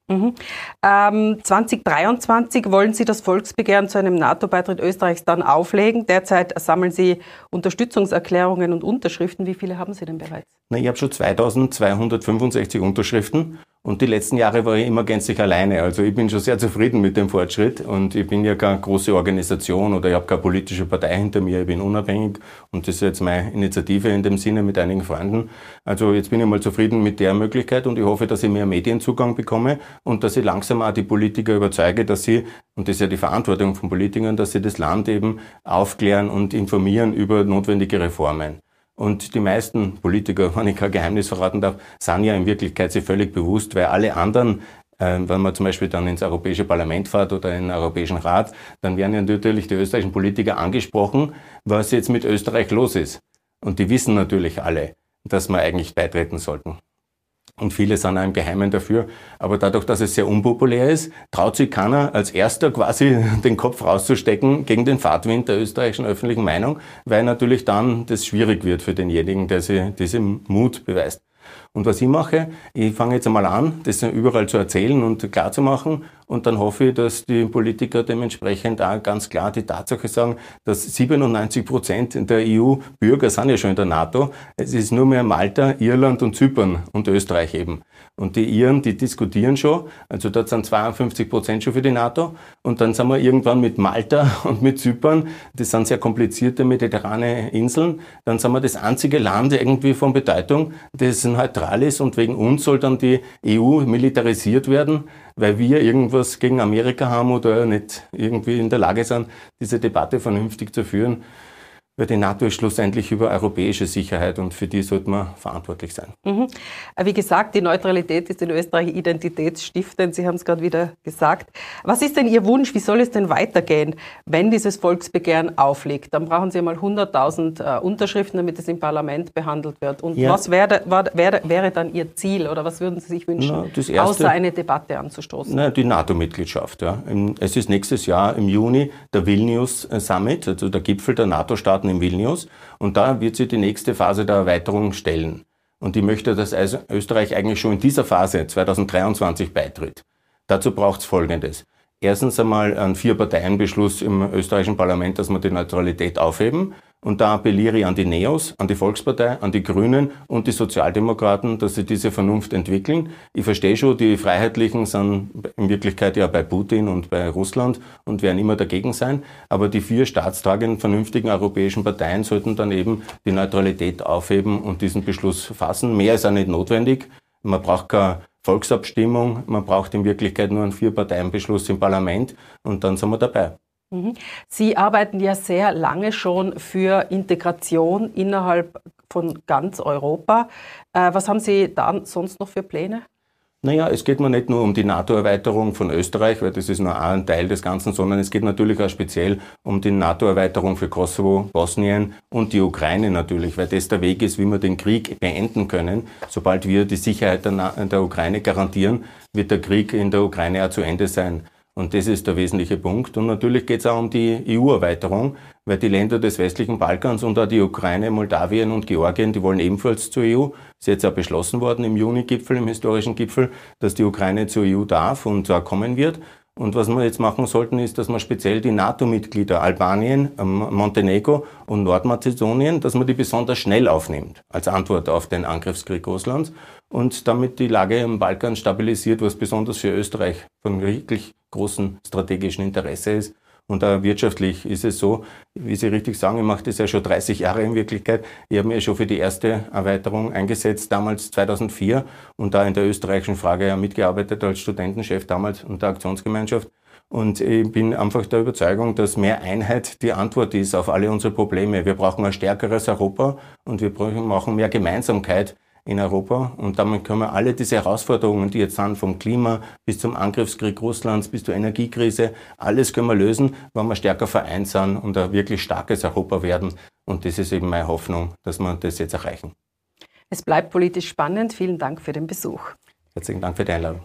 Mhm. 0.09 0.35
Ähm, 0.81 1.39
2023 1.43 2.71
wollen 2.71 2.93
Sie 2.93 3.03
das 3.03 3.19
Volksbegehren 3.19 3.89
zu 3.89 3.97
einem 3.97 4.15
NATO-Beitritt 4.15 4.79
Österreichs 4.79 5.25
dann 5.25 5.43
auflegen. 5.43 6.05
Derzeit 6.05 6.57
sammeln 6.57 6.91
Sie 6.91 7.19
Unterstützungserklärungen 7.51 8.71
und 8.71 8.85
Unterschriften. 8.85 9.45
Wie 9.45 9.53
viele 9.53 9.77
haben 9.77 9.93
Sie 9.93 10.05
denn 10.05 10.17
bereits? 10.17 10.47
Na, 10.69 10.77
ich 10.77 10.87
habe 10.87 10.97
schon 10.97 11.11
2265 11.11 12.81
Unterschriften 12.81 13.57
und 13.83 14.01
die 14.01 14.05
letzten 14.05 14.35
Jahre 14.35 14.65
war 14.65 14.75
ich 14.75 14.85
immer 14.85 15.05
gänzlich 15.05 15.39
alleine. 15.39 15.81
Also 15.81 16.03
ich 16.03 16.13
bin 16.13 16.29
schon 16.29 16.41
sehr 16.41 16.57
zufrieden 16.57 16.99
mit 16.99 17.15
dem 17.15 17.29
Fortschritt 17.29 17.79
und 17.79 18.15
ich 18.15 18.27
bin 18.27 18.43
ja 18.43 18.53
keine 18.55 18.81
große 18.81 19.15
Organisation 19.15 19.93
oder 19.93 20.09
ich 20.09 20.15
habe 20.15 20.25
keine 20.25 20.41
politische 20.41 20.85
Partei 20.85 21.15
hinter 21.15 21.39
mir. 21.39 21.61
Ich 21.61 21.67
bin 21.67 21.79
unabhängig 21.79 22.39
und 22.71 22.85
das 22.85 22.95
ist 22.95 23.01
jetzt 23.01 23.21
meine 23.21 23.49
Initiative 23.53 24.09
in 24.09 24.23
dem 24.23 24.37
Sinne 24.37 24.61
mit 24.61 24.77
einigen 24.77 25.03
Freunden. 25.03 25.49
Also 25.85 26.11
jetzt 26.11 26.31
bin 26.31 26.41
ich 26.41 26.45
mal 26.45 26.59
zufrieden 26.59 27.01
mit 27.01 27.21
der 27.21 27.33
Möglichkeit 27.33 27.87
und 27.87 27.97
ich 27.97 28.03
hoffe, 28.03 28.27
dass 28.27 28.43
ich 28.43 28.49
mehr 28.49 28.65
Medienzugang 28.65 29.35
bekomme 29.35 29.79
und 30.03 30.25
dass 30.25 30.35
ich 30.35 30.43
langsam 30.43 30.81
auch 30.81 30.91
die 30.91 31.03
Politiker 31.03 31.55
überzeuge, 31.55 32.03
dass 32.03 32.23
sie, 32.23 32.43
und 32.75 32.89
das 32.89 32.97
ist 32.97 32.99
ja 32.99 33.07
die 33.07 33.15
Verantwortung 33.15 33.73
von 33.73 33.87
Politikern, 33.87 34.35
dass 34.35 34.51
sie 34.51 34.61
das 34.61 34.79
Land 34.79 35.07
eben 35.07 35.39
aufklären 35.63 36.29
und 36.29 36.53
informieren 36.53 37.13
über 37.13 37.45
notwendige 37.45 38.01
Reformen. 38.01 38.59
Und 38.99 39.35
die 39.35 39.39
meisten 39.39 39.95
Politiker, 39.99 40.55
wenn 40.55 40.67
ich 40.67 40.75
kein 40.75 40.91
Geheimnis 40.91 41.27
verraten 41.27 41.61
darf, 41.61 41.75
sind 42.01 42.23
ja 42.23 42.35
in 42.35 42.45
Wirklichkeit 42.45 42.91
sich 42.91 43.03
völlig 43.03 43.33
bewusst, 43.33 43.75
weil 43.75 43.85
alle 43.85 44.15
anderen 44.15 44.61
äh, 44.99 45.19
wenn 45.19 45.41
man 45.41 45.53
zum 45.53 45.65
Beispiel 45.65 45.89
dann 45.89 46.07
ins 46.07 46.23
Europäische 46.23 46.65
Parlament 46.65 47.07
fährt 47.07 47.31
oder 47.31 47.55
in 47.55 47.63
den 47.63 47.71
Europäischen 47.71 48.17
Rat, 48.17 48.53
dann 48.81 48.97
werden 48.97 49.13
ja 49.13 49.21
natürlich 49.21 49.67
die 49.67 49.75
österreichischen 49.75 50.11
Politiker 50.11 50.57
angesprochen, 50.57 51.35
was 51.65 51.91
jetzt 51.91 52.09
mit 52.09 52.25
Österreich 52.25 52.71
los 52.71 52.95
ist. 52.95 53.19
Und 53.63 53.79
die 53.79 53.89
wissen 53.89 54.15
natürlich 54.15 54.61
alle, 54.61 54.95
dass 55.23 55.49
wir 55.49 55.59
eigentlich 55.59 55.93
beitreten 55.93 56.39
sollten. 56.39 56.79
Und 57.59 57.73
viele 57.73 57.97
sind 57.97 58.17
auch 58.17 58.23
im 58.23 58.33
Geheimen 58.33 58.69
dafür. 58.69 59.07
Aber 59.39 59.57
dadurch, 59.57 59.83
dass 59.83 59.99
es 59.99 60.13
sehr 60.13 60.27
unpopulär 60.27 60.91
ist, 60.91 61.11
traut 61.31 61.55
sich 61.55 61.71
keiner 61.71 62.13
als 62.13 62.29
erster 62.29 62.69
quasi 62.69 63.17
den 63.43 63.57
Kopf 63.57 63.83
rauszustecken 63.83 64.65
gegen 64.65 64.85
den 64.85 64.99
Fahrtwind 64.99 65.49
der 65.49 65.59
österreichischen 65.59 66.05
öffentlichen 66.05 66.43
Meinung, 66.43 66.79
weil 67.05 67.23
natürlich 67.23 67.65
dann 67.65 68.05
das 68.05 68.27
schwierig 68.27 68.63
wird 68.63 68.83
für 68.83 68.93
denjenigen, 68.93 69.47
der 69.47 69.61
sich 69.61 69.81
diesem 69.95 70.41
Mut 70.47 70.85
beweist. 70.85 71.21
Und 71.73 71.85
was 71.85 72.01
ich 72.01 72.07
mache, 72.07 72.49
ich 72.73 72.93
fange 72.93 73.15
jetzt 73.15 73.27
einmal 73.27 73.45
an, 73.45 73.81
das 73.83 74.01
überall 74.03 74.47
zu 74.47 74.57
erzählen 74.57 75.03
und 75.03 75.31
klar 75.31 75.51
zu 75.51 75.61
machen. 75.61 76.05
Und 76.25 76.45
dann 76.45 76.57
hoffe 76.57 76.85
ich, 76.85 76.93
dass 76.93 77.25
die 77.25 77.45
Politiker 77.45 78.03
dementsprechend 78.03 78.81
auch 78.81 79.01
ganz 79.01 79.29
klar 79.29 79.51
die 79.51 79.63
Tatsache 79.63 80.07
sagen, 80.07 80.37
dass 80.65 80.83
97 80.95 81.65
Prozent 81.65 82.29
der 82.29 82.43
EU-Bürger 82.45 83.29
sind 83.29 83.49
ja 83.49 83.57
schon 83.57 83.69
in 83.69 83.75
der 83.75 83.85
NATO. 83.85 84.31
Es 84.57 84.73
ist 84.73 84.91
nur 84.91 85.05
mehr 85.05 85.23
Malta, 85.23 85.75
Irland 85.79 86.23
und 86.23 86.35
Zypern 86.35 86.83
und 86.91 87.07
Österreich 87.07 87.53
eben. 87.53 87.81
Und 88.19 88.35
die 88.35 88.45
Iren, 88.45 88.81
die 88.81 88.97
diskutieren 88.97 89.57
schon. 89.57 89.83
Also 90.09 90.31
dort 90.31 90.49
sind 90.49 90.65
52 90.65 91.29
Prozent 91.29 91.63
schon 91.63 91.73
für 91.73 91.83
die 91.83 91.91
NATO. 91.91 92.35
Und 92.63 92.81
dann 92.81 92.95
sind 92.95 93.07
wir 93.09 93.19
irgendwann 93.19 93.61
mit 93.61 93.77
Malta 93.77 94.37
und 94.43 94.63
mit 94.63 94.79
Zypern. 94.79 95.27
Das 95.53 95.69
sind 95.69 95.85
sehr 95.85 95.99
komplizierte 95.99 96.65
mediterrane 96.65 97.51
Inseln. 97.51 97.99
Dann 98.25 98.39
sind 98.39 98.51
wir 98.53 98.59
das 98.59 98.75
einzige 98.75 99.19
Land 99.19 99.53
irgendwie 99.53 99.93
von 99.93 100.13
Bedeutung, 100.13 100.73
das 100.93 101.25
neutral 101.25 101.83
ist. 101.83 102.01
Und 102.01 102.17
wegen 102.17 102.35
uns 102.35 102.63
soll 102.63 102.79
dann 102.79 102.97
die 102.97 103.19
EU 103.45 103.81
militarisiert 103.81 104.67
werden, 104.67 105.03
weil 105.35 105.59
wir 105.59 105.81
irgendwas 105.81 106.39
gegen 106.39 106.59
Amerika 106.59 107.09
haben 107.09 107.31
oder 107.31 107.67
nicht 107.67 108.01
irgendwie 108.11 108.59
in 108.59 108.71
der 108.71 108.79
Lage 108.79 109.03
sind, 109.03 109.27
diese 109.59 109.79
Debatte 109.79 110.19
vernünftig 110.19 110.73
zu 110.73 110.83
führen. 110.83 111.23
Weil 111.99 112.05
die 112.05 112.15
NATO 112.15 112.45
ist 112.45 112.53
schlussendlich 112.53 113.11
über 113.11 113.31
europäische 113.31 113.87
Sicherheit 113.87 114.37
und 114.37 114.53
für 114.53 114.67
die 114.67 114.83
sollte 114.83 115.09
man 115.09 115.29
verantwortlich 115.35 115.95
sein. 115.95 116.13
Mhm. 116.23 116.47
Wie 117.03 117.13
gesagt, 117.13 117.55
die 117.55 117.61
Neutralität 117.61 118.29
ist 118.29 118.39
in 118.43 118.51
Österreich 118.51 118.89
identitätsstiftend. 118.89 120.13
Sie 120.13 120.27
haben 120.27 120.35
es 120.35 120.45
gerade 120.45 120.61
wieder 120.61 120.91
gesagt. 121.03 121.49
Was 121.83 122.03
ist 122.03 122.15
denn 122.15 122.27
Ihr 122.27 122.45
Wunsch? 122.45 122.75
Wie 122.75 122.79
soll 122.79 123.01
es 123.01 123.09
denn 123.09 123.29
weitergehen, 123.29 123.95
wenn 124.27 124.51
dieses 124.51 124.77
Volksbegehren 124.77 125.57
aufliegt? 125.57 126.13
Dann 126.13 126.25
brauchen 126.25 126.51
Sie 126.51 126.61
mal 126.61 126.75
100.000 126.75 127.77
äh, 127.77 127.79
Unterschriften, 127.79 128.37
damit 128.37 128.59
es 128.59 128.67
im 128.67 128.79
Parlament 128.79 129.33
behandelt 129.33 129.81
wird. 129.81 130.03
Und 130.03 130.17
ja. 130.17 130.29
was 130.31 130.51
wäre, 130.51 130.83
wäre, 131.15 131.41
wäre, 131.45 131.71
dann 131.71 131.95
Ihr 131.95 132.15
Ziel 132.15 132.47
oder 132.47 132.63
was 132.63 132.79
würden 132.79 132.99
Sie 132.99 133.07
sich 133.07 133.27
wünschen, 133.27 133.55
Na, 133.57 133.75
erste, 133.75 134.03
außer 134.03 134.29
eine 134.29 134.51
Debatte 134.51 134.99
anzustoßen? 134.99 135.55
Na, 135.55 135.71
die 135.71 135.83
NATO-Mitgliedschaft. 135.83 136.83
Ja. 136.83 137.01
Es 137.39 137.55
ist 137.55 137.69
nächstes 137.69 138.05
Jahr 138.05 138.35
im 138.35 138.49
Juni 138.49 138.91
der 139.13 139.25
Vilnius 139.25 139.81
Summit, 139.81 140.47
also 140.47 140.69
der 140.69 140.81
Gipfel 140.81 141.15
der 141.15 141.25
NATO-Staaten 141.25 141.86
Staaten 141.87 141.89
in 141.89 142.01
Vilnius. 142.01 142.47
Und 142.79 142.97
da 142.97 143.19
wird 143.19 143.35
sie 143.35 143.47
die 143.47 143.57
nächste 143.57 143.95
Phase 143.95 144.25
der 144.25 144.35
Erweiterung 144.35 144.93
stellen. 144.93 145.45
Und 145.79 145.95
ich 145.95 146.03
möchte, 146.03 146.35
dass 146.35 146.53
also 146.53 146.79
Österreich 146.89 147.35
eigentlich 147.35 147.59
schon 147.59 147.73
in 147.73 147.79
dieser 147.79 148.03
Phase 148.03 148.47
2023 148.47 149.53
beitritt. 149.53 150.03
Dazu 150.47 150.71
braucht 150.71 151.01
es 151.01 151.05
Folgendes. 151.05 151.65
Erstens 151.99 152.39
einmal 152.39 152.77
einen 152.77 152.93
Vier-Parteien-Beschluss 152.93 154.03
im 154.03 154.21
österreichischen 154.31 154.77
Parlament, 154.77 155.17
dass 155.17 155.29
wir 155.29 155.39
die 155.39 155.49
Neutralität 155.49 156.19
aufheben. 156.19 156.75
Und 157.03 157.21
da 157.21 157.35
appelliere 157.35 157.79
ich 157.79 157.85
an 157.87 157.95
die 157.95 158.05
NEOS, 158.05 158.53
an 158.59 158.67
die 158.67 158.75
Volkspartei, 158.75 159.37
an 159.41 159.51
die 159.51 159.63
Grünen 159.63 160.11
und 160.27 160.45
die 160.45 160.51
Sozialdemokraten, 160.51 161.57
dass 161.57 161.73
sie 161.73 161.85
diese 161.85 162.11
Vernunft 162.11 162.53
entwickeln. 162.53 163.09
Ich 163.33 163.45
verstehe 163.45 163.75
schon, 163.77 163.97
die 163.97 164.17
Freiheitlichen 164.17 164.85
sind 164.85 165.31
in 165.57 165.69
Wirklichkeit 165.69 166.17
ja 166.17 166.27
bei 166.27 166.43
Putin 166.43 166.87
und 166.87 167.09
bei 167.09 167.29
Russland 167.29 167.79
und 168.05 168.21
werden 168.21 168.37
immer 168.37 168.55
dagegen 168.55 168.93
sein. 168.93 169.23
Aber 169.49 169.67
die 169.67 169.81
vier 169.81 170.05
staatstragenden, 170.05 170.79
vernünftigen 170.79 171.29
europäischen 171.29 171.83
Parteien 171.83 172.23
sollten 172.23 172.55
dann 172.55 172.71
eben 172.71 173.01
die 173.25 173.31
Neutralität 173.31 174.05
aufheben 174.05 174.61
und 174.61 174.83
diesen 174.83 175.03
Beschluss 175.03 175.45
fassen. 175.45 175.97
Mehr 175.97 176.13
ist 176.13 176.25
auch 176.25 176.31
nicht 176.31 176.47
notwendig. 176.47 177.07
Man 177.41 177.61
braucht 177.61 177.89
keine 177.89 178.21
Volksabstimmung, 178.47 179.43
man 179.45 179.65
braucht 179.65 179.93
in 179.93 180.05
Wirklichkeit 180.05 180.51
nur 180.51 180.63
einen 180.63 180.71
Vier-Parteien-Beschluss 180.71 181.67
im 181.67 181.81
Parlament 181.81 182.33
und 182.63 182.81
dann 182.81 182.95
sind 182.95 183.09
wir 183.09 183.17
dabei. 183.17 183.57
Mhm. 183.93 184.13
Sie 184.47 184.77
arbeiten 184.77 185.19
ja 185.19 185.35
sehr 185.35 185.73
lange 185.73 186.13
schon 186.13 186.57
für 186.57 187.07
Integration 187.09 188.13
innerhalb 188.13 188.81
von 189.11 189.41
ganz 189.47 189.81
Europa. 189.81 190.47
Äh, 190.93 191.13
was 191.13 191.27
haben 191.27 191.41
Sie 191.41 191.73
da 191.73 191.99
sonst 192.05 192.39
noch 192.39 192.47
für 192.47 192.63
Pläne? 192.63 193.03
Naja, 193.65 193.89
es 193.89 194.03
geht 194.03 194.19
mir 194.19 194.29
nicht 194.29 194.51
nur 194.51 194.61
um 194.61 194.75
die 194.75 194.83
NATO-Erweiterung 194.83 195.73
von 195.73 195.89
Österreich, 195.89 196.43
weil 196.43 196.51
das 196.51 196.69
ist 196.69 196.77
nur 196.79 196.95
ein 197.01 197.25
Teil 197.25 197.47
des 197.47 197.63
Ganzen, 197.63 197.91
sondern 197.91 198.19
es 198.19 198.29
geht 198.29 198.43
natürlich 198.43 198.79
auch 198.79 198.89
speziell 198.89 199.39
um 199.63 199.81
die 199.81 199.89
NATO-Erweiterung 199.89 200.77
für 200.77 200.89
Kosovo, 200.89 201.49
Bosnien 201.51 202.13
und 202.29 202.53
die 202.53 202.61
Ukraine 202.61 203.09
natürlich, 203.09 203.57
weil 203.57 203.65
das 203.65 203.87
der 203.87 204.01
Weg 204.01 204.21
ist, 204.21 204.37
wie 204.37 204.45
wir 204.45 204.59
den 204.59 204.77
Krieg 204.77 205.19
beenden 205.19 205.67
können. 205.67 206.07
Sobald 206.29 206.67
wir 206.67 206.85
die 206.85 206.97
Sicherheit 206.97 207.45
der, 207.45 207.73
der 207.87 208.03
Ukraine 208.03 208.41
garantieren, 208.41 209.05
wird 209.33 209.49
der 209.49 209.59
Krieg 209.59 209.91
in 209.91 210.11
der 210.11 210.21
Ukraine 210.21 210.63
auch 210.63 210.69
zu 210.69 210.81
Ende 210.81 211.07
sein. 211.07 211.47
Und 211.77 211.93
das 211.93 212.07
ist 212.07 212.25
der 212.25 212.35
wesentliche 212.35 212.75
Punkt. 212.75 213.17
Und 213.17 213.27
natürlich 213.27 213.67
geht 213.67 213.81
es 213.81 213.85
auch 213.85 213.99
um 213.99 214.09
die 214.09 214.43
EU-Erweiterung, 214.47 215.35
weil 215.63 215.77
die 215.77 215.89
Länder 215.89 216.17
des 216.17 216.39
westlichen 216.39 216.79
Balkans 216.79 217.21
und 217.21 217.37
auch 217.37 217.45
die 217.45 217.61
Ukraine, 217.61 218.09
Moldawien 218.09 218.71
und 218.71 218.87
Georgien, 218.87 219.31
die 219.31 219.43
wollen 219.43 219.59
ebenfalls 219.59 220.09
zur 220.09 220.23
EU. 220.23 220.47
Ist 220.79 220.87
jetzt 220.87 221.05
auch 221.05 221.11
beschlossen 221.11 221.61
worden 221.61 221.85
im 221.85 221.95
Juni-Gipfel, 221.95 222.57
im 222.57 222.67
historischen 222.67 223.13
Gipfel, 223.13 223.51
dass 223.77 223.93
die 223.93 224.03
Ukraine 224.03 224.47
zur 224.47 224.63
EU 224.63 224.85
darf 224.85 225.27
und 225.27 225.45
zwar 225.45 225.63
kommen 225.63 225.97
wird. 225.97 226.19
Und 226.57 226.73
was 226.73 226.87
wir 226.87 227.03
jetzt 227.03 227.19
machen 227.19 227.45
sollten, 227.45 227.77
ist, 227.77 227.99
dass 227.99 228.09
wir 228.09 228.19
speziell 228.19 228.59
die 228.59 228.71
NATO-Mitglieder 228.71 229.61
Albanien, 229.61 230.31
ähm, 230.39 230.65
Montenegro 230.71 231.45
und 231.67 231.83
Nordmazedonien, 231.83 232.81
dass 232.81 232.95
man 232.95 233.05
die 233.05 233.13
besonders 233.13 233.59
schnell 233.59 233.87
aufnimmt, 233.87 234.41
als 234.49 234.67
Antwort 234.67 235.09
auf 235.09 235.27
den 235.27 235.45
Angriffskrieg 235.45 236.07
Russlands 236.07 236.51
und 236.89 237.27
damit 237.27 237.59
die 237.59 237.67
Lage 237.67 237.99
im 237.99 238.17
Balkan 238.17 238.55
stabilisiert, 238.55 239.21
was 239.21 239.35
besonders 239.35 239.77
für 239.77 239.91
Österreich 239.91 240.47
von 240.63 240.81
wirklich 240.81 241.35
großen 241.51 241.99
strategischen 242.05 242.65
Interesse 242.65 243.11
ist. 243.11 243.35
Und 243.69 243.83
auch 243.83 244.01
wirtschaftlich 244.01 244.65
ist 244.65 244.85
es 244.85 244.97
so, 244.97 245.25
wie 245.53 245.75
Sie 245.75 245.87
richtig 245.87 246.17
sagen, 246.17 246.37
ich 246.37 246.43
mache 246.43 246.63
das 246.63 246.77
ja 246.77 246.87
schon 246.87 247.03
30 247.03 247.39
Jahre 247.39 247.63
in 247.63 247.75
Wirklichkeit. 247.75 248.23
Ich 248.47 248.57
habe 248.57 248.69
mich 248.69 248.75
ja 248.75 248.81
schon 248.81 248.95
für 248.95 249.05
die 249.05 249.17
erste 249.17 249.65
Erweiterung 249.73 250.31
eingesetzt, 250.31 250.89
damals 250.89 251.31
2004, 251.31 252.05
und 252.37 252.53
da 252.53 252.65
in 252.65 252.73
der 252.73 252.85
österreichischen 252.85 253.35
Frage 253.35 253.67
ja 253.67 253.75
mitgearbeitet 253.75 254.41
als 254.43 254.59
Studentenchef 254.59 255.27
damals 255.27 255.65
und 255.65 255.81
der 255.81 255.89
Aktionsgemeinschaft. 255.89 256.69
Und 257.09 257.41
ich 257.41 257.69
bin 257.71 257.93
einfach 257.93 258.25
der 258.25 258.41
Überzeugung, 258.41 258.95
dass 258.95 259.17
mehr 259.17 259.41
Einheit 259.41 260.01
die 260.01 260.13
Antwort 260.13 260.53
ist 260.53 260.73
auf 260.73 260.89
alle 260.89 261.11
unsere 261.11 261.33
Probleme. 261.33 261.85
Wir 261.85 261.95
brauchen 261.95 262.25
ein 262.25 262.33
stärkeres 262.33 262.87
Europa 262.87 263.37
und 263.65 263.81
wir 263.81 263.93
brauchen 263.93 264.55
mehr 264.55 264.69
Gemeinsamkeit 264.69 265.55
in 265.87 265.99
Europa. 265.99 266.53
Und 266.57 266.77
damit 266.77 267.03
können 267.03 267.19
wir 267.19 267.33
alle 267.33 267.53
diese 267.53 267.77
Herausforderungen, 267.77 268.49
die 268.49 268.59
jetzt 268.59 268.75
sind, 268.75 268.97
vom 268.97 269.17
Klima 269.17 269.61
bis 269.85 269.99
zum 269.99 270.15
Angriffskrieg 270.15 270.81
Russlands, 270.81 271.29
bis 271.29 271.43
zur 271.43 271.55
Energiekrise, 271.55 272.33
alles 272.57 272.93
können 272.93 273.07
wir 273.07 273.15
lösen, 273.15 273.55
wenn 273.73 273.87
wir 273.87 273.95
stärker 273.95 274.27
vereint 274.27 274.67
sind 274.67 274.97
und 274.97 275.17
ein 275.17 275.31
wirklich 275.31 275.63
starkes 275.63 276.03
Europa 276.03 276.43
werden. 276.43 276.73
Und 277.05 277.25
das 277.25 277.39
ist 277.39 277.51
eben 277.53 277.69
meine 277.69 277.87
Hoffnung, 277.87 278.33
dass 278.43 278.59
wir 278.59 278.75
das 278.75 278.99
jetzt 278.99 279.13
erreichen. 279.13 279.53
Es 280.29 280.41
bleibt 280.41 280.71
politisch 280.71 281.07
spannend. 281.07 281.53
Vielen 281.53 281.77
Dank 281.77 282.01
für 282.01 282.11
den 282.11 282.27
Besuch. 282.27 282.61
Herzlichen 283.13 283.41
Dank 283.41 283.55
für 283.55 283.65
die 283.65 283.71
Einladung. 283.71 284.01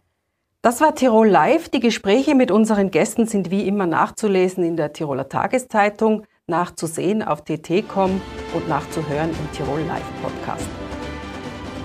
Das 0.63 0.81
war 0.81 0.95
Tirol 0.95 1.27
Live. 1.29 1.69
Die 1.69 1.81
Gespräche 1.81 2.37
mit 2.37 2.53
unseren 2.53 2.93
Gästen 2.93 3.27
sind 3.27 3.51
wie 3.51 3.67
immer 3.67 3.87
nachzulesen 3.87 4.63
in 4.63 4.77
der 4.77 4.93
Tiroler 4.93 5.29
Tageszeitung, 5.29 6.25
nachzusehen 6.47 7.25
auf 7.25 7.43
tt.com 7.43 8.21
und 8.55 8.69
nachzuhören 8.69 9.31
im 9.31 9.53
Tirol 9.53 9.81
Live 9.81 10.07
Podcast. 10.23 10.69